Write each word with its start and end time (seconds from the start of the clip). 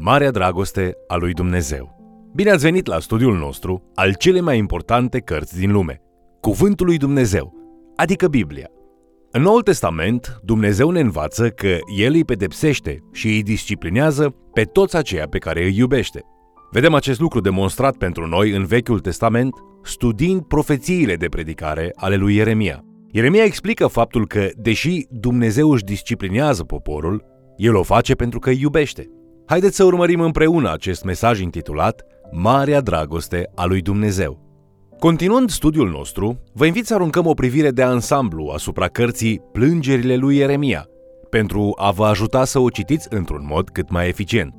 Marea 0.00 0.30
dragoste 0.30 0.96
a 1.06 1.16
lui 1.16 1.32
Dumnezeu. 1.32 1.96
Bine 2.34 2.50
ați 2.50 2.62
venit 2.62 2.86
la 2.86 2.98
studiul 2.98 3.36
nostru 3.36 3.90
al 3.94 4.14
cele 4.14 4.40
mai 4.40 4.58
importante 4.58 5.18
cărți 5.18 5.58
din 5.58 5.72
lume, 5.72 6.00
Cuvântul 6.40 6.86
lui 6.86 6.96
Dumnezeu, 6.96 7.54
adică 7.96 8.28
Biblia. 8.28 8.66
În 9.30 9.42
Noul 9.42 9.62
Testament, 9.62 10.40
Dumnezeu 10.44 10.90
ne 10.90 11.00
învață 11.00 11.48
că 11.48 11.76
El 11.96 12.12
îi 12.12 12.24
pedepsește 12.24 12.98
și 13.12 13.26
îi 13.26 13.42
disciplinează 13.42 14.34
pe 14.52 14.62
toți 14.62 14.96
aceia 14.96 15.26
pe 15.28 15.38
care 15.38 15.64
îi 15.64 15.76
iubește. 15.76 16.20
Vedem 16.70 16.94
acest 16.94 17.20
lucru 17.20 17.40
demonstrat 17.40 17.96
pentru 17.96 18.26
noi 18.26 18.50
în 18.50 18.64
Vechiul 18.64 19.00
Testament, 19.00 19.54
studiind 19.82 20.42
profețiile 20.42 21.14
de 21.14 21.28
predicare 21.28 21.90
ale 21.94 22.16
lui 22.16 22.34
Ieremia. 22.34 22.84
Ieremia 23.10 23.44
explică 23.44 23.86
faptul 23.86 24.26
că, 24.26 24.48
deși 24.56 25.06
Dumnezeu 25.10 25.70
își 25.70 25.84
disciplinează 25.84 26.64
poporul, 26.64 27.24
El 27.56 27.74
o 27.74 27.82
face 27.82 28.14
pentru 28.14 28.38
că 28.38 28.50
îi 28.50 28.60
iubește. 28.60 29.10
Haideți 29.48 29.76
să 29.76 29.84
urmărim 29.84 30.20
împreună 30.20 30.72
acest 30.72 31.04
mesaj 31.04 31.40
intitulat 31.40 32.02
Marea 32.30 32.80
Dragoste 32.80 33.50
a 33.54 33.64
lui 33.64 33.80
Dumnezeu. 33.80 34.38
Continuând 34.98 35.50
studiul 35.50 35.90
nostru, 35.90 36.42
vă 36.52 36.66
invit 36.66 36.86
să 36.86 36.94
aruncăm 36.94 37.26
o 37.26 37.34
privire 37.34 37.70
de 37.70 37.82
ansamblu 37.82 38.46
asupra 38.54 38.86
cărții 38.86 39.40
Plângerile 39.52 40.16
lui 40.16 40.36
Ieremia, 40.36 40.86
pentru 41.30 41.72
a 41.76 41.90
vă 41.90 42.06
ajuta 42.06 42.44
să 42.44 42.58
o 42.58 42.68
citiți 42.68 43.06
într-un 43.10 43.46
mod 43.48 43.68
cât 43.68 43.90
mai 43.90 44.08
eficient. 44.08 44.54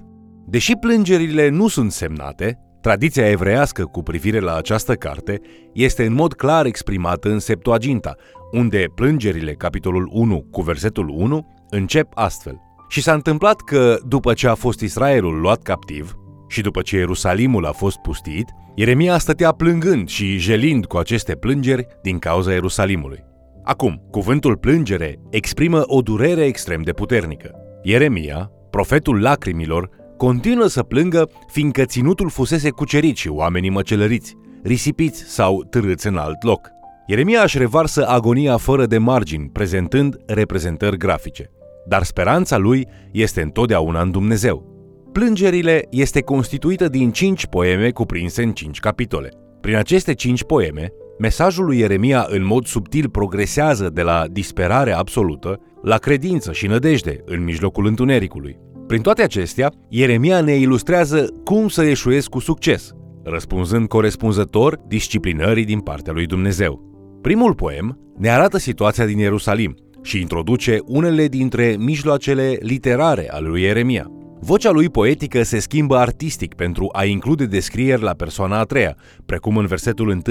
Deși 0.45 0.75
plângerile 0.75 1.49
nu 1.49 1.67
sunt 1.67 1.91
semnate, 1.91 2.59
tradiția 2.81 3.29
evreiască 3.29 3.83
cu 3.83 4.03
privire 4.03 4.39
la 4.39 4.55
această 4.55 4.93
carte 4.93 5.39
este 5.73 6.05
în 6.05 6.13
mod 6.13 6.33
clar 6.33 6.65
exprimată 6.65 7.29
în 7.29 7.39
Septuaginta, 7.39 8.15
unde 8.51 8.85
plângerile, 8.95 9.53
capitolul 9.53 10.09
1 10.11 10.45
cu 10.51 10.61
versetul 10.61 11.09
1, 11.09 11.47
încep 11.69 12.07
astfel. 12.13 12.68
Și 12.89 13.01
s-a 13.01 13.13
întâmplat 13.13 13.61
că, 13.61 13.97
după 14.07 14.33
ce 14.33 14.47
a 14.47 14.55
fost 14.55 14.79
Israelul 14.79 15.39
luat 15.39 15.61
captiv 15.61 16.13
și 16.47 16.61
după 16.61 16.81
ce 16.81 16.95
Ierusalimul 16.95 17.65
a 17.65 17.71
fost 17.71 17.97
pustit, 17.97 18.45
Ieremia 18.75 19.17
stătea 19.17 19.51
plângând 19.51 20.07
și 20.07 20.37
jelind 20.37 20.85
cu 20.85 20.97
aceste 20.97 21.35
plângeri 21.35 21.87
din 22.01 22.19
cauza 22.19 22.51
Ierusalimului. 22.51 23.23
Acum, 23.63 24.01
cuvântul 24.11 24.57
plângere 24.57 25.19
exprimă 25.29 25.83
o 25.85 26.01
durere 26.01 26.45
extrem 26.45 26.81
de 26.81 26.91
puternică. 26.91 27.51
Ieremia, 27.83 28.51
profetul 28.69 29.21
lacrimilor, 29.21 29.89
continuă 30.17 30.67
să 30.67 30.83
plângă 30.83 31.29
fiindcă 31.47 31.83
ținutul 31.83 32.29
fusese 32.29 32.69
cucerit 32.69 33.17
și 33.17 33.27
oamenii 33.27 33.69
măcelăriți, 33.69 34.35
risipiți 34.63 35.23
sau 35.23 35.63
târâți 35.63 36.07
în 36.07 36.17
alt 36.17 36.43
loc. 36.43 36.69
Ieremia 37.07 37.41
își 37.41 37.57
revarsă 37.57 38.07
agonia 38.07 38.57
fără 38.57 38.85
de 38.85 38.97
margini, 38.97 39.49
prezentând 39.53 40.17
reprezentări 40.25 40.97
grafice. 40.97 41.51
Dar 41.87 42.03
speranța 42.03 42.57
lui 42.57 42.87
este 43.11 43.41
întotdeauna 43.41 44.01
în 44.01 44.11
Dumnezeu. 44.11 44.67
Plângerile 45.11 45.87
este 45.89 46.21
constituită 46.21 46.87
din 46.87 47.11
cinci 47.11 47.45
poeme 47.45 47.89
cuprinse 47.89 48.43
în 48.43 48.51
cinci 48.51 48.79
capitole. 48.79 49.29
Prin 49.61 49.75
aceste 49.75 50.13
cinci 50.13 50.43
poeme, 50.43 50.91
mesajul 51.19 51.65
lui 51.65 51.77
Ieremia 51.77 52.25
în 52.29 52.45
mod 52.45 52.65
subtil 52.65 53.09
progresează 53.09 53.89
de 53.89 54.01
la 54.01 54.25
disperare 54.31 54.91
absolută 54.91 55.59
la 55.83 55.97
credință 55.97 56.51
și 56.51 56.67
nădejde 56.67 57.21
în 57.25 57.43
mijlocul 57.43 57.85
întunericului. 57.85 58.57
Prin 58.87 59.01
toate 59.01 59.21
acestea, 59.21 59.71
Ieremia 59.89 60.41
ne 60.41 60.55
ilustrează 60.55 61.25
cum 61.43 61.67
să 61.67 61.83
eșuezi 61.83 62.29
cu 62.29 62.39
succes, 62.39 62.91
răspunzând 63.23 63.87
corespunzător 63.87 64.79
disciplinării 64.87 65.65
din 65.65 65.79
partea 65.79 66.13
lui 66.13 66.25
Dumnezeu. 66.25 66.87
Primul 67.21 67.53
poem 67.53 67.99
ne 68.17 68.29
arată 68.29 68.57
situația 68.57 69.05
din 69.05 69.17
Ierusalim 69.17 69.75
și 70.01 70.21
introduce 70.21 70.79
unele 70.85 71.27
dintre 71.27 71.75
mijloacele 71.79 72.57
literare 72.61 73.29
ale 73.31 73.47
lui 73.47 73.61
Ieremia. 73.61 74.11
Vocea 74.41 74.71
lui 74.71 74.89
poetică 74.89 75.43
se 75.43 75.59
schimbă 75.59 75.97
artistic 75.97 76.53
pentru 76.53 76.89
a 76.91 77.03
include 77.03 77.45
descrieri 77.45 78.01
la 78.01 78.11
persoana 78.11 78.59
a 78.59 78.63
treia, 78.63 78.95
precum 79.25 79.57
în 79.57 79.65
versetul 79.65 80.07
1, 80.07 80.21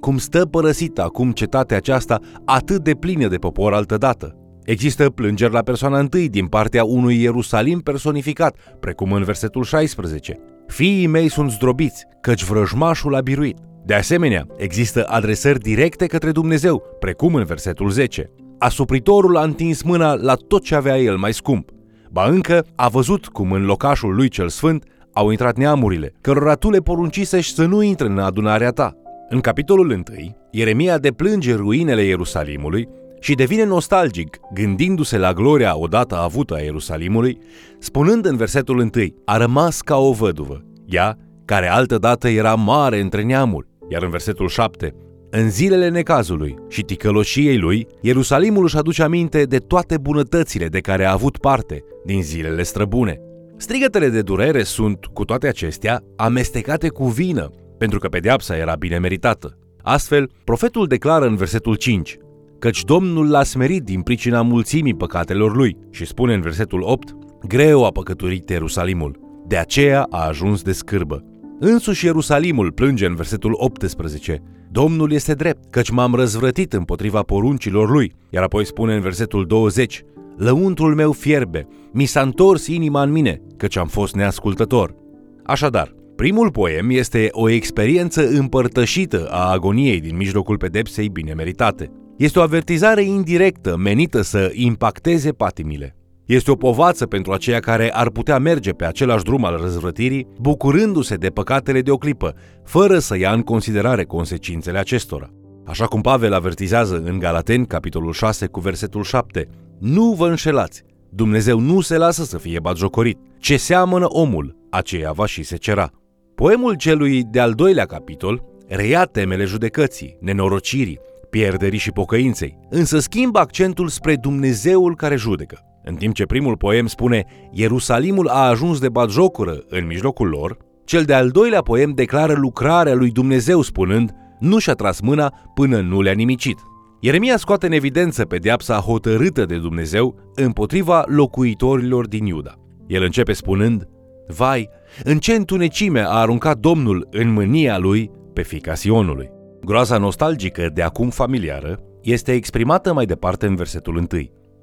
cum 0.00 0.18
stă 0.18 0.44
părăsită 0.44 1.02
acum 1.02 1.32
cetatea 1.32 1.76
aceasta 1.76 2.20
atât 2.44 2.82
de 2.84 2.94
plină 2.94 3.28
de 3.28 3.36
popor 3.36 3.74
altădată. 3.74 4.36
Există 4.64 5.10
plângeri 5.10 5.52
la 5.52 5.62
persoana 5.62 5.98
întâi 5.98 6.28
din 6.28 6.46
partea 6.46 6.84
unui 6.84 7.22
Ierusalim 7.22 7.80
personificat, 7.80 8.56
precum 8.80 9.12
în 9.12 9.22
versetul 9.22 9.62
16. 9.62 10.36
Fiii 10.66 11.06
mei 11.06 11.28
sunt 11.28 11.50
zdrobiți, 11.50 12.04
căci 12.20 12.44
vrăjmașul 12.44 13.14
a 13.14 13.20
biruit. 13.20 13.56
De 13.84 13.94
asemenea, 13.94 14.46
există 14.56 15.04
adresări 15.04 15.58
directe 15.58 16.06
către 16.06 16.30
Dumnezeu, 16.30 16.82
precum 16.98 17.34
în 17.34 17.44
versetul 17.44 17.90
10. 17.90 18.30
Asupritorul 18.58 19.36
a 19.36 19.42
întins 19.42 19.82
mâna 19.82 20.14
la 20.14 20.34
tot 20.34 20.62
ce 20.62 20.74
avea 20.74 20.98
el 20.98 21.16
mai 21.16 21.32
scump. 21.32 21.70
Ba 22.10 22.28
încă 22.28 22.66
a 22.76 22.88
văzut 22.88 23.26
cum 23.26 23.52
în 23.52 23.64
locașul 23.64 24.14
lui 24.14 24.28
cel 24.28 24.48
sfânt 24.48 24.84
au 25.12 25.30
intrat 25.30 25.56
neamurile, 25.56 26.14
cărora 26.20 26.54
tu 26.54 26.70
le 26.70 26.78
poruncisei 26.78 27.42
să 27.42 27.64
nu 27.64 27.82
intre 27.82 28.06
în 28.06 28.18
adunarea 28.18 28.70
ta. 28.70 28.96
În 29.28 29.40
capitolul 29.40 29.90
1, 29.90 30.02
Ieremia 30.50 30.98
deplânge 30.98 31.54
ruinele 31.54 32.02
Ierusalimului 32.02 32.88
și 33.20 33.34
devine 33.34 33.64
nostalgic, 33.64 34.38
gândindu-se 34.54 35.18
la 35.18 35.32
gloria 35.32 35.78
odată 35.78 36.16
avută 36.16 36.54
a 36.54 36.60
Ierusalimului, 36.60 37.38
spunând 37.78 38.26
în 38.26 38.36
versetul 38.36 38.78
1, 38.78 38.90
a 39.24 39.36
rămas 39.36 39.80
ca 39.80 39.96
o 39.96 40.12
văduvă, 40.12 40.64
ea, 40.86 41.16
care 41.44 41.70
altădată 41.70 42.28
era 42.28 42.54
mare 42.54 43.00
între 43.00 43.22
neamuri, 43.22 43.66
iar 43.88 44.02
în 44.02 44.10
versetul 44.10 44.48
7, 44.48 44.94
în 45.30 45.50
zilele 45.50 45.88
necazului 45.88 46.54
și 46.68 46.82
ticăloșiei 46.82 47.58
lui, 47.58 47.86
Ierusalimul 48.00 48.64
își 48.64 48.76
aduce 48.76 49.02
aminte 49.02 49.42
de 49.42 49.58
toate 49.58 49.98
bunătățile 49.98 50.66
de 50.66 50.80
care 50.80 51.04
a 51.04 51.12
avut 51.12 51.38
parte 51.38 51.84
din 52.04 52.22
zilele 52.22 52.62
străbune. 52.62 53.20
Strigătele 53.56 54.08
de 54.08 54.22
durere 54.22 54.62
sunt, 54.62 55.06
cu 55.06 55.24
toate 55.24 55.48
acestea, 55.48 56.02
amestecate 56.16 56.88
cu 56.88 57.04
vină, 57.04 57.50
pentru 57.78 57.98
că 57.98 58.08
pedeapsa 58.08 58.56
era 58.56 58.74
bine 58.74 58.98
meritată. 58.98 59.58
Astfel, 59.82 60.30
profetul 60.44 60.86
declară 60.86 61.26
în 61.26 61.36
versetul 61.36 61.74
5, 61.74 62.16
căci 62.58 62.84
Domnul 62.84 63.30
l-a 63.30 63.42
smerit 63.42 63.82
din 63.82 64.00
pricina 64.00 64.42
mulțimii 64.42 64.94
păcatelor 64.94 65.56
lui 65.56 65.76
și 65.90 66.06
spune 66.06 66.34
în 66.34 66.40
versetul 66.40 66.82
8, 66.82 67.16
greu 67.46 67.84
a 67.84 67.90
păcăturit 67.90 68.50
Ierusalimul, 68.50 69.18
de 69.46 69.56
aceea 69.56 70.06
a 70.10 70.26
ajuns 70.26 70.62
de 70.62 70.72
scârbă. 70.72 71.24
Însuși 71.60 72.04
Ierusalimul 72.04 72.72
plânge 72.72 73.06
în 73.06 73.14
versetul 73.14 73.52
18, 73.54 74.42
Domnul 74.70 75.12
este 75.12 75.34
drept, 75.34 75.70
căci 75.70 75.90
m-am 75.90 76.14
răzvrătit 76.14 76.72
împotriva 76.72 77.22
poruncilor 77.22 77.90
lui. 77.90 78.14
Iar 78.30 78.42
apoi 78.42 78.66
spune 78.66 78.94
în 78.94 79.00
versetul 79.00 79.46
20, 79.46 80.04
Lăuntrul 80.36 80.94
meu 80.94 81.12
fierbe, 81.12 81.66
mi 81.92 82.04
s-a 82.04 82.20
întors 82.20 82.66
inima 82.66 83.02
în 83.02 83.10
mine, 83.10 83.40
căci 83.56 83.76
am 83.76 83.86
fost 83.86 84.14
neascultător. 84.14 84.94
Așadar, 85.44 85.94
primul 86.16 86.50
poem 86.50 86.90
este 86.90 87.28
o 87.30 87.48
experiență 87.48 88.28
împărtășită 88.28 89.28
a 89.30 89.50
agoniei 89.50 90.00
din 90.00 90.16
mijlocul 90.16 90.56
pedepsei 90.56 91.08
bine 91.08 91.32
meritate. 91.32 91.90
Este 92.16 92.38
o 92.38 92.42
avertizare 92.42 93.02
indirectă 93.02 93.76
menită 93.76 94.22
să 94.22 94.50
impacteze 94.54 95.32
patimile. 95.32 95.97
Este 96.28 96.50
o 96.50 96.54
povață 96.54 97.06
pentru 97.06 97.32
aceia 97.32 97.60
care 97.60 97.92
ar 97.92 98.10
putea 98.10 98.38
merge 98.38 98.70
pe 98.72 98.84
același 98.84 99.24
drum 99.24 99.44
al 99.44 99.58
răzvrătirii, 99.60 100.26
bucurându-se 100.40 101.14
de 101.14 101.28
păcatele 101.28 101.80
de 101.80 101.90
o 101.90 101.96
clipă, 101.96 102.34
fără 102.64 102.98
să 102.98 103.18
ia 103.18 103.32
în 103.32 103.42
considerare 103.42 104.04
consecințele 104.04 104.78
acestora. 104.78 105.30
Așa 105.66 105.86
cum 105.86 106.00
Pavel 106.00 106.32
avertizează 106.32 107.02
în 107.04 107.18
Galateni, 107.18 107.66
capitolul 107.66 108.12
6, 108.12 108.46
cu 108.46 108.60
versetul 108.60 109.02
7, 109.02 109.48
Nu 109.78 110.12
vă 110.12 110.28
înșelați! 110.28 110.82
Dumnezeu 111.10 111.58
nu 111.58 111.80
se 111.80 111.96
lasă 111.96 112.24
să 112.24 112.38
fie 112.38 112.60
batjocorit. 112.60 113.18
Ce 113.38 113.56
seamănă 113.56 114.06
omul, 114.08 114.56
aceea 114.70 115.12
va 115.12 115.26
și 115.26 115.42
se 115.42 115.56
cera. 115.56 115.90
Poemul 116.34 116.74
celui 116.74 117.22
de-al 117.30 117.52
doilea 117.52 117.84
capitol 117.84 118.44
reia 118.66 119.04
temele 119.04 119.44
judecății, 119.44 120.16
nenorocirii, 120.20 121.00
pierderii 121.30 121.78
și 121.78 121.90
pocăinței, 121.90 122.58
însă 122.70 122.98
schimbă 122.98 123.38
accentul 123.38 123.88
spre 123.88 124.16
Dumnezeul 124.16 124.96
care 124.96 125.16
judecă. 125.16 125.62
În 125.88 125.94
timp 125.94 126.14
ce 126.14 126.26
primul 126.26 126.56
poem 126.56 126.86
spune 126.86 127.24
Ierusalimul 127.50 128.28
a 128.28 128.48
ajuns 128.48 128.80
de 128.80 128.88
batjocură 128.88 129.58
în 129.68 129.86
mijlocul 129.86 130.28
lor, 130.28 130.56
cel 130.84 131.02
de-al 131.02 131.28
doilea 131.28 131.62
poem 131.62 131.90
declară 131.90 132.32
lucrarea 132.32 132.94
lui 132.94 133.10
Dumnezeu 133.10 133.60
spunând 133.60 134.14
nu 134.38 134.58
și-a 134.58 134.74
tras 134.74 135.00
mâna 135.00 135.32
până 135.54 135.80
nu 135.80 136.00
le-a 136.00 136.12
nimicit. 136.12 136.58
Ieremia 137.00 137.36
scoate 137.36 137.66
în 137.66 137.72
evidență 137.72 138.24
pedeapsa 138.24 138.74
hotărâtă 138.74 139.44
de 139.44 139.58
Dumnezeu 139.58 140.32
împotriva 140.34 141.04
locuitorilor 141.06 142.08
din 142.08 142.26
Iuda. 142.26 142.54
El 142.86 143.02
începe 143.02 143.32
spunând, 143.32 143.88
Vai, 144.26 144.68
în 145.04 145.18
ce 145.18 145.32
întunecime 145.32 146.00
a 146.00 146.08
aruncat 146.08 146.58
Domnul 146.58 147.08
în 147.10 147.32
mânia 147.32 147.78
lui 147.78 148.10
pe 148.32 148.42
fica 148.42 148.74
Sionului. 148.74 149.30
Groaza 149.64 149.98
nostalgică 149.98 150.70
de 150.74 150.82
acum 150.82 151.10
familiară 151.10 151.78
este 152.02 152.32
exprimată 152.32 152.92
mai 152.92 153.06
departe 153.06 153.46
în 153.46 153.54
versetul 153.54 153.96
1 153.96 154.06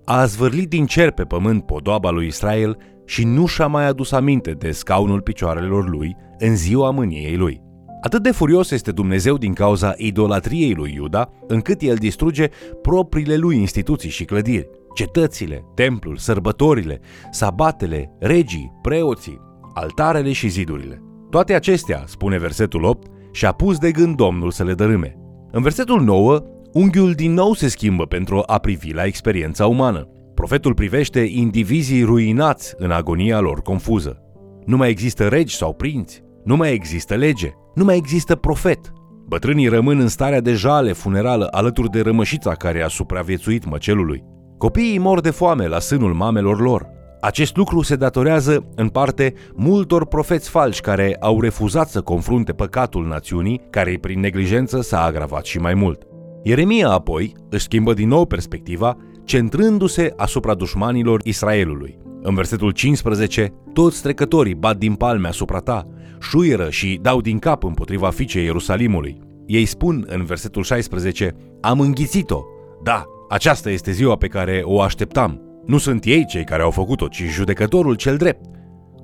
a 0.05 0.25
zvârlit 0.25 0.69
din 0.69 0.85
cer 0.85 1.11
pe 1.11 1.23
pământ 1.23 1.65
podoaba 1.65 2.09
lui 2.09 2.27
Israel 2.27 2.77
și 3.05 3.23
nu 3.23 3.45
și-a 3.45 3.67
mai 3.67 3.87
adus 3.87 4.11
aminte 4.11 4.51
de 4.51 4.71
scaunul 4.71 5.21
picioarelor 5.21 5.89
lui 5.89 6.15
în 6.37 6.55
ziua 6.55 6.89
mâniei 6.89 7.35
lui. 7.35 7.61
Atât 8.01 8.23
de 8.23 8.31
furios 8.31 8.71
este 8.71 8.91
Dumnezeu 8.91 9.37
din 9.37 9.53
cauza 9.53 9.93
idolatriei 9.97 10.73
lui 10.73 10.93
Iuda, 10.95 11.29
încât 11.47 11.81
el 11.81 11.95
distruge 11.95 12.49
propriile 12.81 13.35
lui 13.35 13.57
instituții 13.57 14.09
și 14.09 14.25
clădiri, 14.25 14.69
cetățile, 14.93 15.63
templul, 15.75 16.17
sărbătorile, 16.17 16.99
sabatele, 17.31 18.11
regii, 18.19 18.71
preoții, 18.81 19.41
altarele 19.73 20.31
și 20.31 20.47
zidurile. 20.47 21.01
Toate 21.29 21.53
acestea, 21.53 22.03
spune 22.05 22.37
versetul 22.37 22.83
8, 22.83 23.07
și-a 23.31 23.51
pus 23.51 23.77
de 23.77 23.91
gând 23.91 24.15
Domnul 24.15 24.51
să 24.51 24.63
le 24.63 24.73
dărâme. 24.73 25.17
În 25.51 25.61
versetul 25.61 26.01
9, 26.01 26.43
unghiul 26.75 27.13
din 27.13 27.33
nou 27.33 27.54
se 27.54 27.68
schimbă 27.68 28.06
pentru 28.06 28.44
a 28.45 28.57
privi 28.57 28.94
la 28.94 29.04
experiența 29.04 29.68
umană. 29.68 30.07
Profetul 30.33 30.74
privește 30.74 31.19
indivizii 31.19 32.04
ruinați 32.04 32.74
în 32.77 32.92
agonia 32.92 33.39
lor 33.39 33.62
confuză. 33.62 34.22
Nu 34.66 34.77
mai 34.77 34.89
există 34.89 35.27
regi 35.27 35.56
sau 35.56 35.74
prinți, 35.74 36.24
nu 36.44 36.56
mai 36.56 36.74
există 36.74 37.16
lege, 37.16 37.51
nu 37.75 37.83
mai 37.83 37.98
există 37.98 38.36
profet. 38.36 38.94
Bătrânii 39.27 39.68
rămân 39.68 40.00
în 40.00 40.07
starea 40.07 40.42
de 40.42 40.54
jale 40.54 40.92
funerală 40.92 41.48
alături 41.51 41.89
de 41.89 42.01
rămășița 42.01 42.51
care 42.51 42.81
a 42.81 42.88
supraviețuit 42.88 43.66
măcelului. 43.66 44.24
Copiii 44.57 44.98
mor 44.98 45.22
de 45.22 45.30
foame 45.30 45.68
la 45.68 45.80
sânul 45.80 46.13
mamelor 46.13 46.62
lor. 46.62 46.88
Acest 47.22 47.56
lucru 47.56 47.81
se 47.81 47.95
datorează, 47.95 48.72
în 48.75 48.88
parte, 48.88 49.33
multor 49.54 50.06
profeți 50.06 50.50
falși 50.50 50.81
care 50.81 51.18
au 51.19 51.42
refuzat 51.42 51.89
să 51.89 52.01
confrunte 52.01 52.54
păcatul 52.54 53.07
națiunii, 53.07 53.62
care 53.69 53.98
prin 54.01 54.19
neglijență 54.19 54.81
s-a 54.81 55.04
agravat 55.04 55.45
și 55.45 55.57
mai 55.57 55.74
mult. 55.74 56.04
Ieremia 56.47 56.89
apoi 56.89 57.33
își 57.50 57.63
schimbă 57.63 57.94
din 57.94 58.07
nou 58.07 58.25
perspectiva, 58.25 58.97
centrându-se 59.24 60.13
asupra 60.15 60.53
dușmanilor 60.53 61.21
Israelului. 61.24 61.97
În 62.21 62.36
versetul 62.36 62.71
15, 62.71 63.53
toți 63.74 64.01
trecătorii 64.01 64.56
bat 64.56 64.77
din 64.77 64.94
palme 64.94 65.27
asupra 65.27 65.59
ta, 65.59 65.88
șuieră 66.21 66.69
și 66.69 67.00
dau 67.01 67.21
din 67.21 67.39
cap 67.39 67.63
împotriva 67.63 68.09
fiicei 68.09 68.44
Ierusalimului. 68.44 69.19
Ei 69.45 69.65
spun 69.65 70.06
în 70.07 70.24
versetul 70.24 70.63
16, 70.63 71.36
am 71.62 71.80
înghițit-o. 71.80 72.44
Da, 72.83 73.03
aceasta 73.30 73.69
este 73.69 73.91
ziua 73.91 74.15
pe 74.15 74.27
care 74.27 74.62
o 74.63 74.81
așteptam. 74.81 75.41
Nu 75.65 75.77
sunt 75.77 76.03
ei 76.03 76.25
cei 76.25 76.44
care 76.44 76.62
au 76.62 76.71
făcut-o, 76.71 77.07
ci 77.07 77.24
judecătorul 77.24 77.95
cel 77.95 78.18
drept. 78.18 78.45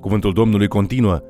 Cuvântul 0.00 0.32
Domnului 0.32 0.68
continuă, 0.68 1.20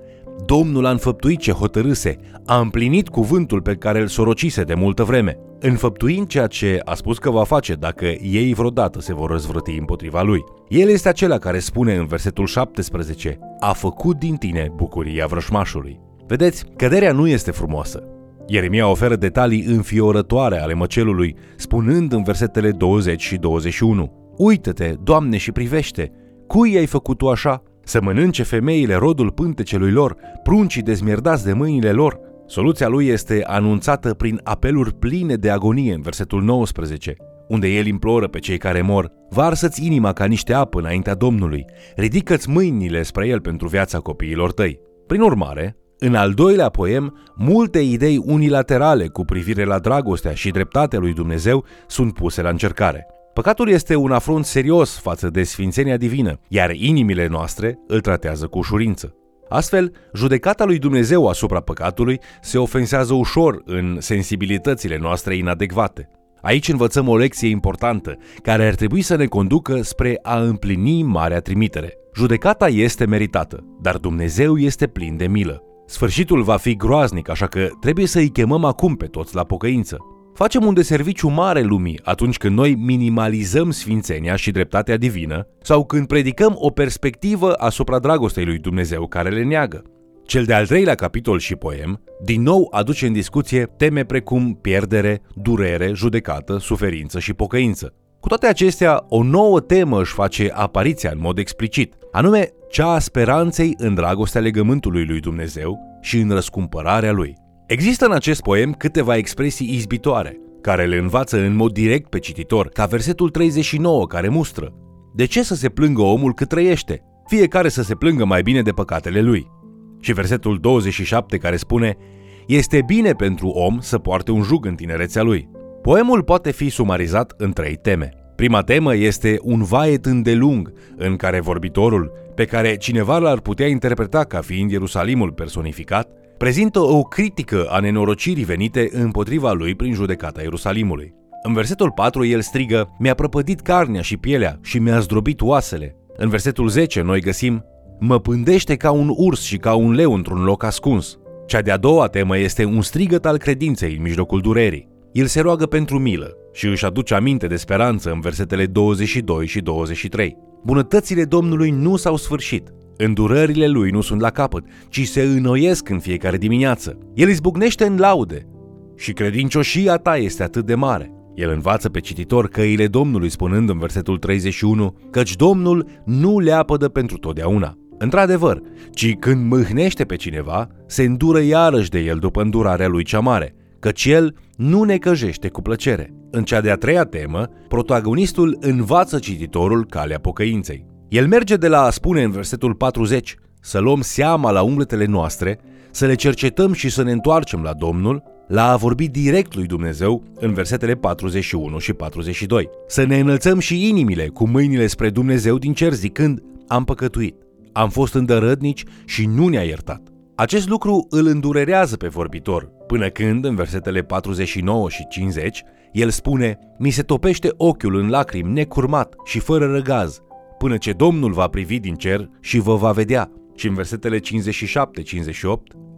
Domnul 0.46 0.87
a 0.87 0.90
înfăptuit 0.90 1.38
ce 1.38 1.52
hotărâse, 1.52 2.19
a 2.46 2.58
împlinit 2.58 3.08
cuvântul 3.08 3.62
pe 3.62 3.75
care 3.75 4.00
îl 4.00 4.06
sorocise 4.06 4.62
de 4.62 4.75
multă 4.75 5.05
vreme, 5.05 5.38
înfăptuind 5.61 6.26
ceea 6.26 6.46
ce 6.46 6.81
a 6.84 6.94
spus 6.94 7.19
că 7.19 7.31
va 7.31 7.44
face 7.44 7.75
dacă 7.75 8.05
ei 8.23 8.55
vreodată 8.55 9.00
se 9.00 9.14
vor 9.14 9.31
răzvrăti 9.31 9.79
împotriva 9.79 10.23
lui. 10.23 10.44
El 10.69 10.88
este 10.88 11.08
acela 11.08 11.38
care 11.38 11.58
spune 11.58 11.94
în 11.94 12.06
versetul 12.06 12.46
17, 12.46 13.38
a 13.61 13.73
făcut 13.73 14.19
din 14.19 14.37
tine 14.37 14.73
bucuria 14.76 15.26
vrășmașului. 15.26 16.00
Vedeți, 16.26 16.64
căderea 16.76 17.12
nu 17.12 17.29
este 17.29 17.50
frumoasă. 17.50 18.02
Ieremia 18.46 18.88
oferă 18.88 19.17
detalii 19.17 19.64
înfiorătoare 19.64 20.61
ale 20.61 20.75
măcelului, 20.75 21.37
spunând 21.56 22.12
în 22.12 22.23
versetele 22.23 22.70
20 22.70 23.23
și 23.23 23.37
21, 23.37 24.12
Uită-te, 24.37 24.94
Doamne, 25.02 25.37
și 25.37 25.52
privește, 25.52 26.12
cui 26.46 26.76
ai 26.76 26.87
făcut 26.87 27.19
tu 27.19 27.29
așa? 27.29 27.62
Să 27.84 28.00
mănânce 28.02 28.43
femeile 28.43 28.94
rodul 28.94 29.31
pântecelui 29.31 29.90
lor, 29.90 30.17
pruncii 30.43 30.82
dezmierdați 30.82 31.44
de 31.44 31.52
mâinile 31.52 31.93
lor. 31.93 32.20
Soluția 32.46 32.88
lui 32.88 33.06
este 33.06 33.43
anunțată 33.46 34.14
prin 34.14 34.40
apeluri 34.44 34.94
pline 34.94 35.34
de 35.34 35.50
agonie 35.50 35.94
în 35.94 36.00
versetul 36.00 36.43
19, 36.43 37.17
unde 37.49 37.69
el 37.69 37.87
imploră 37.87 38.29
pe 38.29 38.38
cei 38.38 38.58
care 38.58 38.82
mor, 38.82 39.12
varsă-ți 39.31 39.87
inima 39.87 40.12
ca 40.12 40.25
niște 40.25 40.52
apă 40.52 40.79
înaintea 40.79 41.14
Domnului, 41.14 41.64
ridică-ți 41.96 42.50
mâinile 42.50 43.02
spre 43.02 43.29
el 43.29 43.40
pentru 43.40 43.69
viața 43.69 43.99
copiilor 43.99 44.52
tăi. 44.52 44.81
Prin 45.06 45.20
urmare, 45.20 45.76
în 45.99 46.14
al 46.14 46.32
doilea 46.32 46.69
poem, 46.69 47.19
multe 47.37 47.79
idei 47.79 48.23
unilaterale 48.25 49.06
cu 49.06 49.25
privire 49.25 49.64
la 49.64 49.79
dragostea 49.79 50.34
și 50.34 50.50
dreptatea 50.50 50.99
lui 50.99 51.12
Dumnezeu 51.12 51.64
sunt 51.87 52.14
puse 52.14 52.43
la 52.43 52.49
încercare. 52.49 53.06
Păcatul 53.34 53.69
este 53.69 53.94
un 53.94 54.12
afront 54.12 54.44
serios 54.44 54.99
față 54.99 55.31
de 55.31 55.43
sfințenia 55.43 55.96
divină, 55.96 56.38
iar 56.49 56.70
inimile 56.70 57.26
noastre 57.26 57.79
îl 57.87 58.00
tratează 58.00 58.46
cu 58.46 58.58
ușurință. 58.58 59.14
Astfel, 59.49 59.93
judecata 60.14 60.64
lui 60.64 60.79
Dumnezeu 60.79 61.29
asupra 61.29 61.61
păcatului 61.61 62.20
se 62.40 62.58
ofensează 62.58 63.14
ușor 63.14 63.62
în 63.64 63.96
sensibilitățile 64.00 64.99
noastre 64.99 65.37
inadecvate. 65.37 66.08
Aici 66.43 66.69
învățăm 66.69 67.08
o 67.08 67.17
lecție 67.17 67.49
importantă, 67.49 68.17
care 68.43 68.67
ar 68.67 68.75
trebui 68.75 69.02
să 69.02 69.17
ne 69.17 69.26
conducă 69.26 69.82
spre 69.82 70.19
a 70.23 70.38
împlini 70.38 71.02
marea 71.02 71.40
trimitere. 71.40 71.94
Judecata 72.14 72.69
este 72.69 73.06
meritată, 73.06 73.64
dar 73.81 73.96
Dumnezeu 73.96 74.56
este 74.56 74.87
plin 74.87 75.17
de 75.17 75.26
milă. 75.26 75.62
Sfârșitul 75.87 76.43
va 76.43 76.56
fi 76.56 76.76
groaznic, 76.76 77.29
așa 77.29 77.46
că 77.46 77.69
trebuie 77.81 78.06
să 78.06 78.19
îi 78.19 78.31
chemăm 78.31 78.64
acum 78.64 78.94
pe 78.94 79.06
toți 79.06 79.34
la 79.34 79.44
pocăință. 79.44 79.96
Facem 80.34 80.67
un 80.67 80.75
deserviciu 80.75 81.29
mare 81.29 81.62
lumii 81.62 82.00
atunci 82.02 82.37
când 82.37 82.56
noi 82.56 82.75
minimalizăm 82.75 83.70
sfințenia 83.70 84.37
și 84.37 84.50
dreptatea 84.50 84.96
divină 84.96 85.46
sau 85.62 85.84
când 85.84 86.06
predicăm 86.06 86.55
o 86.58 86.70
perspectivă 86.70 87.52
asupra 87.52 87.99
dragostei 87.99 88.44
lui 88.44 88.58
Dumnezeu 88.58 89.06
care 89.06 89.31
le 89.31 89.43
neagă. 89.43 89.82
Cel 90.26 90.44
de-al 90.44 90.67
treilea 90.67 90.94
capitol 90.94 91.38
și 91.38 91.55
poem, 91.55 92.00
din 92.25 92.43
nou 92.43 92.69
aduce 92.70 93.06
în 93.06 93.12
discuție 93.12 93.64
teme 93.76 94.05
precum 94.05 94.55
pierdere, 94.55 95.23
durere, 95.34 95.93
judecată, 95.94 96.58
suferință 96.58 97.19
și 97.19 97.32
pocăință. 97.32 97.94
Cu 98.20 98.29
toate 98.29 98.46
acestea, 98.46 99.05
o 99.08 99.23
nouă 99.23 99.61
temă 99.61 100.00
își 100.00 100.12
face 100.12 100.50
apariția 100.55 101.11
în 101.12 101.20
mod 101.20 101.38
explicit, 101.38 101.94
anume 102.12 102.49
cea 102.70 102.93
a 102.93 102.99
speranței 102.99 103.75
în 103.79 103.94
dragostea 103.94 104.40
legământului 104.40 105.05
lui 105.06 105.20
Dumnezeu 105.20 105.79
și 106.00 106.19
în 106.19 106.31
răscumpărarea 106.31 107.12
lui. 107.12 107.42
Există 107.67 108.05
în 108.05 108.12
acest 108.12 108.41
poem 108.41 108.73
câteva 108.73 109.17
expresii 109.17 109.75
izbitoare, 109.75 110.41
care 110.61 110.87
le 110.87 110.97
învață 110.97 111.37
în 111.37 111.56
mod 111.56 111.73
direct 111.73 112.09
pe 112.09 112.19
cititor, 112.19 112.69
ca 112.69 112.87
versetul 112.87 113.31
39 113.31 114.06
care 114.06 114.29
mustră. 114.29 114.73
De 115.14 115.25
ce 115.25 115.43
să 115.43 115.55
se 115.55 115.69
plângă 115.69 116.03
omul 116.03 116.35
cât 116.35 116.49
trăiește? 116.49 117.03
Fiecare 117.26 117.69
să 117.69 117.82
se 117.82 117.94
plângă 117.94 118.25
mai 118.25 118.43
bine 118.43 118.62
de 118.62 118.70
păcatele 118.70 119.20
lui. 119.20 119.50
Și 120.00 120.12
versetul 120.12 120.59
27 120.61 121.37
care 121.37 121.56
spune 121.56 121.97
Este 122.47 122.82
bine 122.87 123.12
pentru 123.12 123.49
om 123.49 123.81
să 123.81 123.99
poarte 123.99 124.31
un 124.31 124.43
jug 124.43 124.67
în 124.67 124.75
tinerețea 124.75 125.23
lui. 125.23 125.49
Poemul 125.82 126.23
poate 126.23 126.50
fi 126.50 126.69
sumarizat 126.69 127.35
în 127.37 127.53
trei 127.53 127.76
teme. 127.76 128.12
Prima 128.37 128.61
temă 128.61 128.94
este 128.94 129.38
un 129.43 129.62
vaet 129.62 130.06
îndelung, 130.06 130.73
în 130.97 131.17
care 131.17 131.41
vorbitorul, 131.41 132.12
pe 132.35 132.44
care 132.44 132.76
cineva 132.76 133.19
l-ar 133.19 133.41
putea 133.41 133.67
interpreta 133.67 134.25
ca 134.25 134.41
fiind 134.41 134.70
Ierusalimul 134.70 135.32
personificat, 135.32 136.08
prezintă 136.43 136.81
o 136.81 137.03
critică 137.03 137.67
a 137.69 137.81
nenorocirii 137.81 138.44
venite 138.44 138.89
împotriva 138.93 139.53
lui 139.53 139.75
prin 139.75 139.94
judecata 139.94 140.43
Ierusalimului. 140.43 141.15
În 141.43 141.53
versetul 141.53 141.91
4 141.91 142.25
el 142.25 142.41
strigă, 142.41 142.89
mi-a 142.99 143.15
prăpădit 143.15 143.61
carnea 143.61 144.00
și 144.00 144.17
pielea 144.17 144.59
și 144.62 144.79
mi-a 144.79 144.99
zdrobit 144.99 145.41
oasele. 145.41 145.97
În 146.17 146.29
versetul 146.29 146.69
10 146.69 147.00
noi 147.00 147.21
găsim, 147.21 147.65
mă 148.01 148.19
pândește 148.19 148.77
ca 148.77 148.91
un 148.91 149.13
urs 149.17 149.43
și 149.43 149.56
ca 149.56 149.75
un 149.75 149.93
leu 149.93 150.15
într-un 150.15 150.43
loc 150.43 150.63
ascuns. 150.63 151.19
Cea 151.46 151.61
de-a 151.61 151.77
doua 151.77 152.06
temă 152.06 152.39
este 152.39 152.65
un 152.65 152.82
strigăt 152.82 153.27
al 153.27 153.39
credinței 153.39 153.94
în 153.96 154.03
mijlocul 154.03 154.41
durerii. 154.41 154.89
El 155.13 155.27
se 155.27 155.41
roagă 155.41 155.67
pentru 155.67 155.99
milă 155.99 156.37
și 156.53 156.67
își 156.67 156.84
aduce 156.84 157.15
aminte 157.15 157.46
de 157.46 157.56
speranță 157.56 158.11
în 158.11 158.20
versetele 158.20 158.67
22 158.67 159.46
și 159.46 159.61
23. 159.61 160.37
Bunătățile 160.65 161.25
Domnului 161.25 161.70
nu 161.70 161.96
s-au 161.96 162.17
sfârșit, 162.17 162.72
Îndurările 162.96 163.67
lui 163.67 163.91
nu 163.91 164.01
sunt 164.01 164.20
la 164.20 164.31
capăt, 164.31 164.65
ci 164.89 165.06
se 165.06 165.22
înnoiesc 165.22 165.89
în 165.89 165.99
fiecare 165.99 166.37
dimineață. 166.37 166.99
El 167.15 167.29
izbucnește 167.29 167.84
în 167.87 167.99
laude 167.99 168.46
și 168.96 169.13
credincioșia 169.13 169.96
ta 169.96 170.17
este 170.17 170.43
atât 170.43 170.67
de 170.67 170.75
mare. 170.75 171.13
El 171.34 171.51
învață 171.51 171.89
pe 171.89 172.01
cititor 172.01 172.49
căile 172.49 172.87
Domnului 172.87 173.29
spunând 173.29 173.69
în 173.69 173.79
versetul 173.79 174.19
31 174.19 174.96
căci 175.11 175.37
Domnul 175.37 175.87
nu 176.05 176.39
le 176.39 176.53
apădă 176.53 176.89
pentru 176.89 177.17
totdeauna. 177.19 177.77
Într-adevăr, 177.99 178.61
ci 178.91 179.15
când 179.19 179.51
mâhnește 179.51 180.05
pe 180.05 180.17
cineva, 180.17 180.69
se 180.87 181.03
îndură 181.03 181.41
iarăși 181.41 181.91
de 181.91 181.99
el 181.99 182.19
după 182.19 182.43
îndurarea 182.43 182.89
lui 182.89 183.05
cea 183.05 183.20
mare, 183.20 183.55
căci 183.79 184.05
el 184.05 184.34
nu 184.56 184.82
ne 184.82 184.96
căjește 184.96 185.49
cu 185.49 185.63
plăcere. 185.63 186.15
În 186.31 186.44
cea 186.44 186.61
de-a 186.61 186.77
treia 186.77 187.05
temă, 187.05 187.49
protagonistul 187.69 188.56
învață 188.61 189.19
cititorul 189.19 189.87
calea 189.87 190.19
pocăinței. 190.19 190.92
El 191.12 191.26
merge 191.26 191.56
de 191.56 191.69
la 191.69 191.82
a 191.82 191.90
spune 191.90 192.22
în 192.22 192.31
versetul 192.31 192.74
40 192.74 193.36
să 193.60 193.78
luăm 193.78 194.00
seama 194.00 194.50
la 194.50 194.62
umbletele 194.62 195.04
noastre, 195.04 195.58
să 195.90 196.06
le 196.06 196.14
cercetăm 196.14 196.72
și 196.72 196.88
să 196.88 197.02
ne 197.02 197.12
întoarcem 197.12 197.62
la 197.62 197.72
Domnul, 197.72 198.22
la 198.48 198.70
a 198.70 198.76
vorbi 198.76 199.08
direct 199.08 199.54
lui 199.54 199.66
Dumnezeu 199.66 200.22
în 200.34 200.52
versetele 200.52 200.94
41 200.94 201.78
și 201.78 201.92
42. 201.92 202.69
Să 202.86 203.04
ne 203.04 203.19
înălțăm 203.19 203.58
și 203.58 203.88
inimile 203.88 204.26
cu 204.26 204.48
mâinile 204.48 204.86
spre 204.86 205.10
Dumnezeu 205.10 205.58
din 205.58 205.72
cer 205.72 205.92
zicând, 205.92 206.42
am 206.66 206.84
păcătuit, 206.84 207.36
am 207.72 207.88
fost 207.88 208.14
îndărădnici 208.14 208.84
și 209.04 209.26
nu 209.26 209.48
ne-a 209.48 209.62
iertat. 209.62 210.02
Acest 210.34 210.69
lucru 210.69 211.06
îl 211.10 211.26
îndurerează 211.26 211.96
pe 211.96 212.08
vorbitor, 212.08 212.70
până 212.86 213.08
când, 213.08 213.44
în 213.44 213.54
versetele 213.54 214.02
49 214.02 214.88
și 214.88 215.06
50, 215.08 215.62
el 215.92 216.10
spune, 216.10 216.58
mi 216.78 216.90
se 216.90 217.02
topește 217.02 217.52
ochiul 217.56 217.96
în 217.96 218.10
lacrimi 218.10 218.52
necurmat 218.52 219.14
și 219.24 219.38
fără 219.38 219.66
răgaz, 219.66 220.22
până 220.62 220.76
ce 220.76 220.92
Domnul 220.92 221.32
va 221.32 221.46
privi 221.46 221.81
din 221.81 221.94
cer 221.94 222.28
și 222.40 222.58
vă 222.58 222.76
va 222.76 222.92
vedea. 222.92 223.31
Și 223.54 223.66
în 223.66 223.74
versetele 223.74 224.19
57-58, 224.19 224.22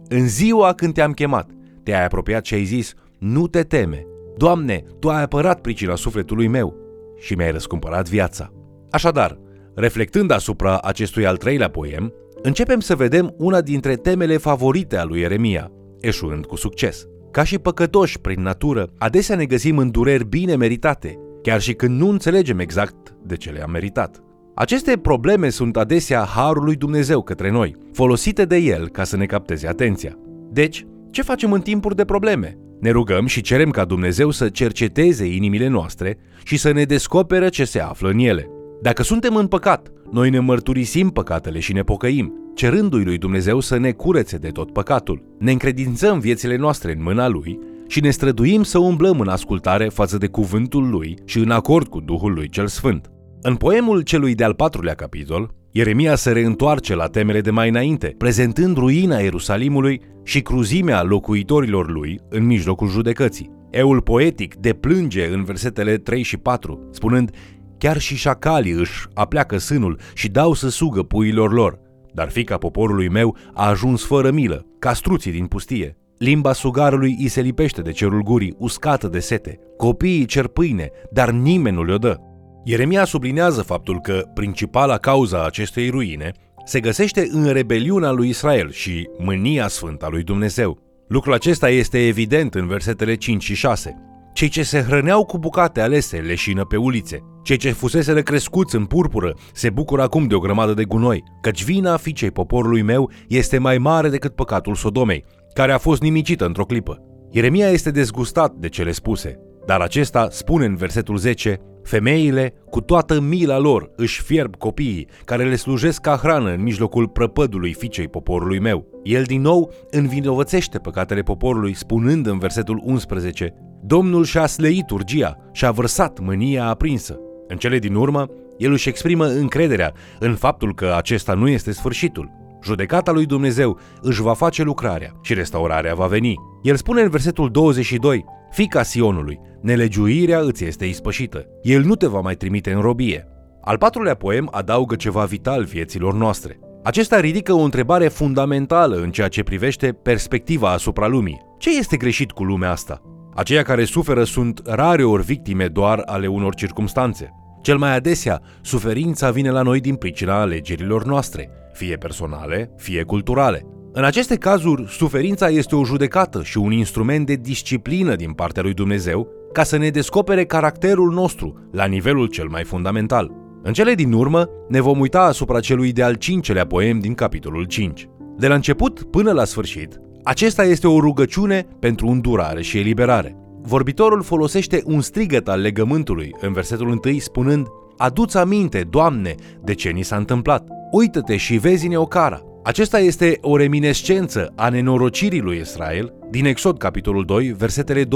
în 0.07 0.27
ziua 0.27 0.73
când 0.73 0.93
te-am 0.93 1.11
chemat, 1.11 1.49
te-ai 1.83 2.05
apropiat 2.05 2.45
și 2.45 2.53
ai 2.53 2.63
zis, 2.63 2.93
nu 3.19 3.47
te 3.47 3.63
teme, 3.63 4.05
Doamne, 4.37 4.83
Tu 4.99 5.09
ai 5.09 5.21
apărat 5.21 5.61
pricina 5.61 5.95
sufletului 5.95 6.47
meu 6.47 6.75
și 7.17 7.33
mi-ai 7.33 7.51
răscumpărat 7.51 8.09
viața. 8.09 8.51
Așadar, 8.89 9.39
reflectând 9.75 10.31
asupra 10.31 10.77
acestui 10.77 11.25
al 11.25 11.37
treilea 11.37 11.69
poem, 11.69 12.13
începem 12.41 12.79
să 12.79 12.95
vedem 12.95 13.33
una 13.37 13.61
dintre 13.61 13.95
temele 13.95 14.37
favorite 14.37 14.97
a 14.97 15.03
lui 15.03 15.19
Ieremia, 15.19 15.71
eșuând 15.99 16.45
cu 16.45 16.55
succes. 16.55 17.05
Ca 17.31 17.43
și 17.43 17.59
păcătoși 17.59 18.19
prin 18.19 18.41
natură, 18.41 18.89
adesea 18.97 19.35
ne 19.35 19.45
găsim 19.45 19.77
în 19.77 19.91
dureri 19.91 20.27
bine 20.27 20.55
meritate, 20.55 21.19
chiar 21.41 21.61
și 21.61 21.73
când 21.73 21.99
nu 21.99 22.09
înțelegem 22.09 22.59
exact 22.59 23.15
de 23.23 23.35
ce 23.35 23.49
le-am 23.49 23.71
meritat. 23.71 24.24
Aceste 24.57 24.97
probleme 24.97 25.49
sunt 25.49 25.77
adesea 25.77 26.23
harul 26.23 26.63
lui 26.63 26.75
Dumnezeu 26.75 27.21
către 27.21 27.51
noi, 27.51 27.75
folosite 27.93 28.45
de 28.45 28.57
El 28.57 28.87
ca 28.87 29.03
să 29.03 29.17
ne 29.17 29.25
capteze 29.25 29.67
atenția. 29.67 30.17
Deci, 30.51 30.85
ce 31.11 31.21
facem 31.21 31.51
în 31.51 31.61
timpuri 31.61 31.95
de 31.95 32.05
probleme? 32.05 32.57
Ne 32.79 32.89
rugăm 32.89 33.25
și 33.25 33.41
cerem 33.41 33.69
ca 33.69 33.85
Dumnezeu 33.85 34.31
să 34.31 34.49
cerceteze 34.49 35.25
inimile 35.25 35.67
noastre 35.67 36.17
și 36.43 36.57
să 36.57 36.71
ne 36.71 36.83
descoperă 36.83 37.49
ce 37.49 37.65
se 37.65 37.79
află 37.79 38.09
în 38.09 38.19
ele. 38.19 38.49
Dacă 38.81 39.03
suntem 39.03 39.35
în 39.35 39.47
păcat, 39.47 39.91
noi 40.11 40.29
ne 40.29 40.39
mărturisim 40.39 41.09
păcatele 41.09 41.59
și 41.59 41.73
ne 41.73 41.81
pocăim, 41.81 42.51
cerându-i 42.53 43.03
lui 43.03 43.17
Dumnezeu 43.17 43.59
să 43.59 43.77
ne 43.77 43.91
curețe 43.91 44.37
de 44.37 44.49
tot 44.49 44.71
păcatul. 44.71 45.23
Ne 45.39 45.51
încredințăm 45.51 46.19
viețile 46.19 46.55
noastre 46.55 46.91
în 46.91 47.03
mâna 47.03 47.27
Lui 47.27 47.59
și 47.87 47.99
ne 47.99 48.09
străduim 48.09 48.63
să 48.63 48.79
umblăm 48.79 49.19
în 49.19 49.27
ascultare 49.27 49.89
față 49.89 50.17
de 50.17 50.27
cuvântul 50.27 50.89
Lui 50.89 51.17
și 51.25 51.39
în 51.39 51.51
acord 51.51 51.87
cu 51.87 51.99
Duhul 51.99 52.33
Lui 52.33 52.49
cel 52.49 52.67
Sfânt. 52.67 53.09
În 53.47 53.55
poemul 53.55 54.01
celui 54.01 54.35
de-al 54.35 54.53
patrulea 54.53 54.93
capitol, 54.93 55.53
Ieremia 55.71 56.15
se 56.15 56.31
reîntoarce 56.31 56.95
la 56.95 57.07
temele 57.07 57.41
de 57.41 57.51
mai 57.51 57.69
înainte, 57.69 58.15
prezentând 58.17 58.77
ruina 58.77 59.17
Ierusalimului 59.17 60.01
și 60.23 60.41
cruzimea 60.41 61.03
locuitorilor 61.03 61.89
lui 61.89 62.19
în 62.29 62.45
mijlocul 62.45 62.87
judecății. 62.87 63.51
Eul 63.69 64.01
poetic 64.01 64.55
deplânge 64.55 65.27
în 65.27 65.43
versetele 65.43 65.97
3 65.97 66.21
și 66.21 66.37
4, 66.37 66.89
spunând 66.91 67.31
Chiar 67.77 67.97
și 67.97 68.15
șacalii 68.15 68.71
își 68.71 69.07
apleacă 69.13 69.57
sânul 69.57 69.99
și 70.13 70.29
dau 70.29 70.53
să 70.53 70.69
sugă 70.69 71.03
puilor 71.03 71.53
lor, 71.53 71.79
dar 72.13 72.29
fica 72.29 72.57
poporului 72.57 73.09
meu 73.09 73.37
a 73.53 73.67
ajuns 73.67 74.05
fără 74.05 74.31
milă, 74.31 74.65
ca 74.79 74.93
struții 74.93 75.31
din 75.31 75.45
pustie. 75.45 75.97
Limba 76.17 76.53
sugarului 76.53 77.15
îi 77.19 77.27
se 77.27 77.41
lipește 77.41 77.81
de 77.81 77.91
cerul 77.91 78.21
gurii, 78.21 78.55
uscată 78.57 79.07
de 79.07 79.19
sete. 79.19 79.59
Copiii 79.77 80.25
cer 80.25 80.47
pâine, 80.47 80.89
dar 81.11 81.31
nimeni 81.31 81.75
nu 81.75 81.83
le-o 81.83 81.97
dă. 81.97 82.19
Ieremia 82.67 83.05
sublinează 83.05 83.61
faptul 83.61 84.01
că 84.01 84.23
principala 84.33 84.97
cauza 84.97 85.45
acestei 85.45 85.89
ruine 85.89 86.31
se 86.63 86.79
găsește 86.79 87.27
în 87.31 87.51
rebeliunea 87.51 88.11
lui 88.11 88.29
Israel 88.29 88.71
și 88.71 89.09
mânia 89.17 89.67
sfântă 89.67 90.05
a 90.05 90.09
lui 90.09 90.23
Dumnezeu. 90.23 90.77
Lucrul 91.07 91.33
acesta 91.33 91.69
este 91.69 92.07
evident 92.07 92.55
în 92.55 92.67
versetele 92.67 93.15
5 93.15 93.43
și 93.43 93.55
6. 93.55 93.95
Cei 94.33 94.47
ce 94.47 94.63
se 94.63 94.81
hrăneau 94.81 95.25
cu 95.25 95.37
bucate 95.37 95.81
alese 95.81 96.17
leșină 96.17 96.63
pe 96.63 96.75
ulițe. 96.75 97.19
Cei 97.43 97.57
ce 97.57 97.71
fusese 97.71 98.21
crescuți 98.21 98.75
în 98.75 98.85
purpură 98.85 99.35
se 99.53 99.69
bucură 99.69 100.01
acum 100.01 100.27
de 100.27 100.35
o 100.35 100.39
grămadă 100.39 100.73
de 100.73 100.83
gunoi, 100.83 101.23
căci 101.41 101.63
vina 101.63 101.97
fiicei 101.97 102.31
poporului 102.31 102.81
meu 102.81 103.11
este 103.27 103.57
mai 103.57 103.77
mare 103.77 104.09
decât 104.09 104.35
păcatul 104.35 104.75
Sodomei, 104.75 105.25
care 105.53 105.71
a 105.71 105.77
fost 105.77 106.01
nimicită 106.01 106.45
într-o 106.45 106.65
clipă. 106.65 107.01
Ieremia 107.31 107.67
este 107.67 107.91
dezgustat 107.91 108.53
de 108.53 108.69
cele 108.69 108.91
spuse, 108.91 109.39
dar 109.65 109.79
acesta 109.81 110.27
spune 110.31 110.65
în 110.65 110.75
versetul 110.75 111.17
10 111.17 111.59
Femeile, 111.85 112.53
cu 112.69 112.81
toată 112.81 113.19
mila 113.21 113.57
lor, 113.57 113.91
își 113.95 114.21
fierb 114.21 114.55
copiii, 114.55 115.07
care 115.25 115.49
le 115.49 115.55
slujesc 115.55 116.01
ca 116.01 116.15
hrană 116.15 116.49
în 116.49 116.61
mijlocul 116.61 117.07
prăpădului 117.07 117.73
fiicei 117.73 118.07
poporului 118.07 118.59
meu. 118.59 118.87
El 119.03 119.23
din 119.23 119.41
nou 119.41 119.73
învinovățește 119.89 120.77
păcatele 120.77 121.21
poporului, 121.21 121.73
spunând 121.73 122.27
în 122.27 122.37
versetul 122.37 122.81
11, 122.83 123.53
Domnul 123.83 124.23
și-a 124.23 124.45
sleit 124.45 124.89
urgia 124.89 125.37
și-a 125.51 125.71
vărsat 125.71 126.19
mânia 126.19 126.65
aprinsă. 126.65 127.19
În 127.47 127.57
cele 127.57 127.79
din 127.79 127.95
urmă, 127.95 128.29
el 128.57 128.71
își 128.71 128.89
exprimă 128.89 129.25
încrederea 129.25 129.93
în 130.19 130.35
faptul 130.35 130.75
că 130.75 130.93
acesta 130.97 131.33
nu 131.33 131.47
este 131.47 131.71
sfârșitul. 131.71 132.44
Judecata 132.65 133.11
lui 133.11 133.25
Dumnezeu 133.25 133.79
își 134.01 134.21
va 134.21 134.33
face 134.33 134.63
lucrarea 134.63 135.11
și 135.21 135.33
restaurarea 135.33 135.95
va 135.95 136.05
veni. 136.05 136.35
El 136.61 136.75
spune 136.75 137.01
în 137.01 137.09
versetul 137.09 137.51
22, 137.51 138.25
Fica 138.51 138.83
Sionului, 138.83 139.39
nelegiuirea 139.61 140.39
îți 140.39 140.65
este 140.65 140.85
ispășită. 140.85 141.45
El 141.61 141.83
nu 141.83 141.95
te 141.95 142.07
va 142.07 142.19
mai 142.19 142.35
trimite 142.35 142.71
în 142.71 142.81
robie. 142.81 143.27
Al 143.61 143.77
patrulea 143.77 144.13
poem 144.13 144.47
adaugă 144.51 144.95
ceva 144.95 145.23
vital 145.23 145.63
vieților 145.63 146.13
noastre. 146.13 146.59
Acesta 146.83 147.19
ridică 147.19 147.53
o 147.53 147.61
întrebare 147.61 148.07
fundamentală 148.07 148.95
în 148.95 149.11
ceea 149.11 149.27
ce 149.27 149.43
privește 149.43 149.91
perspectiva 149.91 150.71
asupra 150.71 151.07
lumii. 151.07 151.41
Ce 151.57 151.77
este 151.77 151.97
greșit 151.97 152.31
cu 152.31 152.43
lumea 152.43 152.71
asta? 152.71 153.01
Aceia 153.35 153.61
care 153.61 153.83
suferă 153.83 154.23
sunt 154.23 154.61
rare 154.65 155.03
ori 155.03 155.23
victime 155.23 155.67
doar 155.67 156.01
ale 156.05 156.27
unor 156.27 156.55
circumstanțe. 156.55 157.33
Cel 157.61 157.77
mai 157.77 157.95
adesea, 157.95 158.41
suferința 158.61 159.31
vine 159.31 159.49
la 159.49 159.61
noi 159.61 159.79
din 159.79 159.95
pricina 159.95 160.39
alegerilor 160.39 161.05
noastre, 161.05 161.49
fie 161.75 161.95
personale, 161.95 162.71
fie 162.77 163.03
culturale. 163.03 163.65
În 163.91 164.03
aceste 164.03 164.35
cazuri, 164.35 164.85
suferința 164.87 165.49
este 165.49 165.75
o 165.75 165.85
judecată 165.85 166.43
și 166.43 166.57
un 166.57 166.71
instrument 166.71 167.25
de 167.25 167.35
disciplină 167.35 168.15
din 168.15 168.31
partea 168.31 168.61
lui 168.61 168.73
Dumnezeu 168.73 169.27
ca 169.53 169.63
să 169.63 169.77
ne 169.77 169.89
descopere 169.89 170.45
caracterul 170.45 171.11
nostru 171.11 171.69
la 171.71 171.85
nivelul 171.85 172.27
cel 172.27 172.47
mai 172.47 172.63
fundamental. 172.63 173.31
În 173.63 173.73
cele 173.73 173.93
din 173.93 174.13
urmă, 174.13 174.49
ne 174.69 174.81
vom 174.81 174.99
uita 174.99 175.21
asupra 175.21 175.59
celui 175.59 175.91
de-al 175.91 176.13
cincelea 176.13 176.65
poem 176.65 176.99
din 176.99 177.13
capitolul 177.13 177.63
5. 177.63 178.09
De 178.37 178.47
la 178.47 178.55
început 178.55 179.03
până 179.03 179.31
la 179.31 179.45
sfârșit, 179.45 179.99
acesta 180.23 180.63
este 180.63 180.87
o 180.87 180.99
rugăciune 180.99 181.67
pentru 181.79 182.07
îndurare 182.07 182.61
și 182.61 182.77
eliberare. 182.77 183.35
Vorbitorul 183.61 184.21
folosește 184.21 184.81
un 184.85 185.01
strigăt 185.01 185.47
al 185.47 185.61
legământului 185.61 186.35
în 186.41 186.53
versetul 186.53 186.87
1 187.05 187.17
spunând 187.17 187.67
Adu-ți 187.97 188.37
aminte, 188.37 188.87
Doamne, 188.89 189.35
de 189.63 189.73
ce 189.73 189.89
ni 189.89 190.03
s-a 190.03 190.15
întâmplat. 190.15 190.67
Uită-te 190.97 191.37
și 191.37 191.57
vezi-ne 191.57 191.97
o 191.97 192.05
cara. 192.05 192.41
Acesta 192.63 192.99
este 192.99 193.37
o 193.41 193.57
reminescență 193.57 194.53
a 194.55 194.69
nenorocirii 194.69 195.41
lui 195.41 195.57
Israel 195.57 196.13
din 196.29 196.45
Exod 196.45 196.77
capitolul 196.77 197.25
2, 197.25 197.47
versetele 197.47 198.03
24-25, 198.03 198.07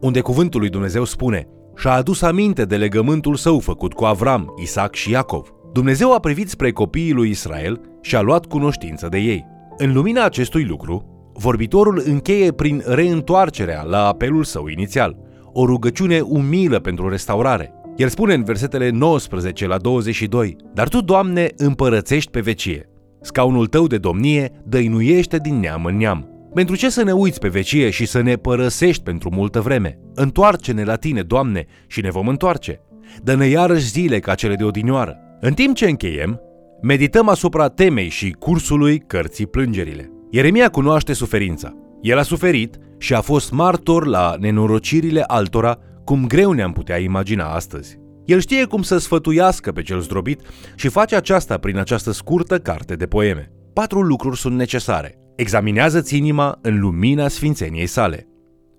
unde 0.00 0.20
cuvântul 0.20 0.60
lui 0.60 0.68
Dumnezeu 0.68 1.04
spune 1.04 1.48
și-a 1.76 1.92
adus 1.92 2.22
aminte 2.22 2.64
de 2.64 2.76
legământul 2.76 3.34
său 3.34 3.58
făcut 3.58 3.92
cu 3.92 4.04
Avram, 4.04 4.54
Isaac 4.62 4.94
și 4.94 5.10
Iacov. 5.10 5.54
Dumnezeu 5.72 6.12
a 6.12 6.18
privit 6.18 6.48
spre 6.48 6.72
copiii 6.72 7.12
lui 7.12 7.30
Israel 7.30 7.80
și 8.00 8.16
a 8.16 8.20
luat 8.20 8.46
cunoștință 8.46 9.08
de 9.08 9.18
ei. 9.18 9.46
În 9.76 9.92
lumina 9.92 10.24
acestui 10.24 10.64
lucru, 10.64 11.30
vorbitorul 11.32 12.02
încheie 12.06 12.52
prin 12.52 12.82
reîntoarcerea 12.86 13.82
la 13.82 14.06
apelul 14.06 14.44
său 14.44 14.66
inițial, 14.66 15.16
o 15.52 15.66
rugăciune 15.66 16.20
umilă 16.20 16.78
pentru 16.78 17.08
restaurare. 17.08 17.72
El 17.98 18.08
spune 18.08 18.34
în 18.34 18.44
versetele 18.44 18.90
19 18.90 19.66
la 19.66 19.76
22, 19.76 20.56
Dar 20.74 20.88
tu, 20.88 21.00
Doamne, 21.00 21.48
împărățești 21.56 22.30
pe 22.30 22.40
vecie. 22.40 22.88
Scaunul 23.20 23.66
tău 23.66 23.86
de 23.86 23.98
domnie 23.98 24.50
dăinuiește 24.64 25.38
din 25.38 25.60
neam 25.60 25.84
în 25.84 25.96
neam. 25.96 26.28
Pentru 26.54 26.76
ce 26.76 26.90
să 26.90 27.02
ne 27.02 27.12
uiți 27.12 27.38
pe 27.38 27.48
vecie 27.48 27.90
și 27.90 28.06
să 28.06 28.20
ne 28.20 28.36
părăsești 28.36 29.02
pentru 29.02 29.30
multă 29.34 29.60
vreme? 29.60 29.98
Întoarce-ne 30.14 30.84
la 30.84 30.96
tine, 30.96 31.22
Doamne, 31.22 31.66
și 31.86 32.00
ne 32.00 32.10
vom 32.10 32.28
întoarce. 32.28 32.80
Dă-ne 33.22 33.46
iarăși 33.46 33.88
zile 33.88 34.18
ca 34.18 34.34
cele 34.34 34.54
de 34.54 34.64
odinioară. 34.64 35.16
În 35.40 35.52
timp 35.52 35.74
ce 35.74 35.88
încheiem, 35.88 36.40
medităm 36.82 37.28
asupra 37.28 37.68
temei 37.68 38.08
și 38.08 38.30
cursului 38.30 38.98
cărții 38.98 39.46
plângerile. 39.46 40.10
Ieremia 40.30 40.68
cunoaște 40.68 41.12
suferința. 41.12 41.74
El 42.02 42.18
a 42.18 42.22
suferit 42.22 42.76
și 42.98 43.14
a 43.14 43.20
fost 43.20 43.52
martor 43.52 44.06
la 44.06 44.34
nenorocirile 44.38 45.22
altora 45.26 45.78
cum 46.08 46.26
greu 46.26 46.52
ne-am 46.52 46.72
putea 46.72 46.98
imagina 46.98 47.54
astăzi. 47.54 47.98
El 48.24 48.40
știe 48.40 48.64
cum 48.64 48.82
să 48.82 48.98
sfătuiască 48.98 49.72
pe 49.72 49.82
cel 49.82 50.00
zdrobit 50.00 50.40
și 50.74 50.88
face 50.88 51.16
aceasta 51.16 51.58
prin 51.58 51.78
această 51.78 52.10
scurtă 52.10 52.58
carte 52.58 52.94
de 52.94 53.06
poeme. 53.06 53.52
Patru 53.72 54.00
lucruri 54.00 54.38
sunt 54.38 54.56
necesare. 54.56 55.18
Examinează-ți 55.36 56.16
inima 56.16 56.58
în 56.62 56.80
lumina 56.80 57.28
sfințeniei 57.28 57.86
sale. 57.86 58.28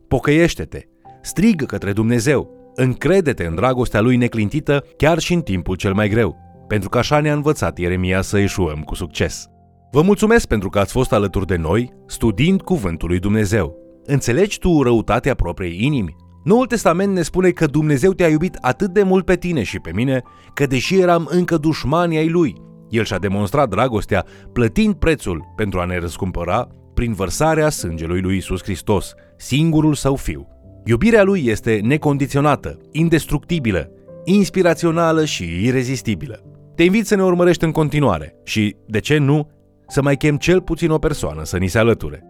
Pocăiește-te, 0.08 0.82
strigă 1.22 1.66
către 1.66 1.92
Dumnezeu, 1.92 2.72
încrede-te 2.76 3.46
în 3.46 3.56
dragostea 3.56 4.02
lui 4.02 4.16
neclintită 4.16 4.84
chiar 4.98 5.20
și 5.20 5.34
în 5.34 5.42
timpul 5.42 5.76
cel 5.76 5.94
mai 5.94 6.10
greu, 6.10 6.38
pentru 6.68 6.90
că 6.90 6.98
așa 6.98 7.20
ne-a 7.20 7.34
învățat 7.34 7.78
Ieremia 7.78 8.22
să 8.22 8.38
ieșuăm 8.38 8.82
cu 8.82 8.96
succes. 8.96 9.48
Vă 9.92 10.02
mulțumesc 10.02 10.48
pentru 10.48 10.70
că 10.70 10.80
ați 10.80 10.92
fost 10.92 11.14
alături 11.14 11.48
de 11.48 11.56
noi, 11.56 11.94
studiind 12.08 12.62
Cuvântul 12.62 13.08
lui 13.10 13.20
Dumnezeu. 13.20 13.76
Înțelegi 14.06 14.60
tu 14.60 14.82
răutatea 14.82 15.36
propriei 15.36 15.84
inimi? 15.84 16.28
Noul 16.44 16.66
Testament 16.66 17.14
ne 17.14 17.22
spune 17.22 17.50
că 17.50 17.66
Dumnezeu 17.66 18.14
te-a 18.14 18.30
iubit 18.30 18.58
atât 18.62 18.90
de 18.94 19.04
mult 19.04 19.26
pe 19.26 19.36
tine 19.36 19.64
și 19.64 19.80
pe 19.80 19.92
mine, 19.94 20.22
că 20.54 20.66
deși 20.66 21.00
eram 21.00 21.28
încă 21.32 21.58
dușmani 21.58 22.18
ai 22.18 22.30
Lui, 22.30 22.56
El 22.90 23.04
și-a 23.04 23.18
demonstrat 23.18 23.70
dragostea 23.70 24.26
plătind 24.54 24.94
prețul 24.94 25.46
pentru 25.56 25.80
a 25.80 25.86
ne 25.86 26.00
răscumpăra 26.00 26.68
prin 26.94 27.14
vărsarea 27.14 27.70
sângelui 27.70 28.22
lui 28.22 28.38
Isus 28.38 28.64
Hristos, 28.64 29.14
singurul 29.38 29.94
său 29.94 30.16
fiu. 30.16 30.48
Iubirea 30.86 31.24
lui 31.24 31.46
este 31.46 31.80
necondiționată, 31.84 32.78
indestructibilă, 32.92 33.92
inspirațională 34.24 35.26
și 35.26 35.66
irezistibilă. 35.66 36.44
Te 36.76 36.84
invit 36.84 37.06
să 37.06 37.16
ne 37.16 37.24
urmărești 37.24 37.64
în 37.64 37.72
continuare 37.72 38.36
și, 38.44 38.76
de 38.88 39.00
ce 39.00 39.18
nu, 39.18 39.50
să 39.88 40.02
mai 40.02 40.18
chem 40.18 40.38
cel 40.38 40.62
puțin 40.62 40.90
o 40.90 40.98
persoană 40.98 41.44
să 41.44 41.58
ni 41.58 41.68
se 41.68 41.80
alăture. 41.80 42.24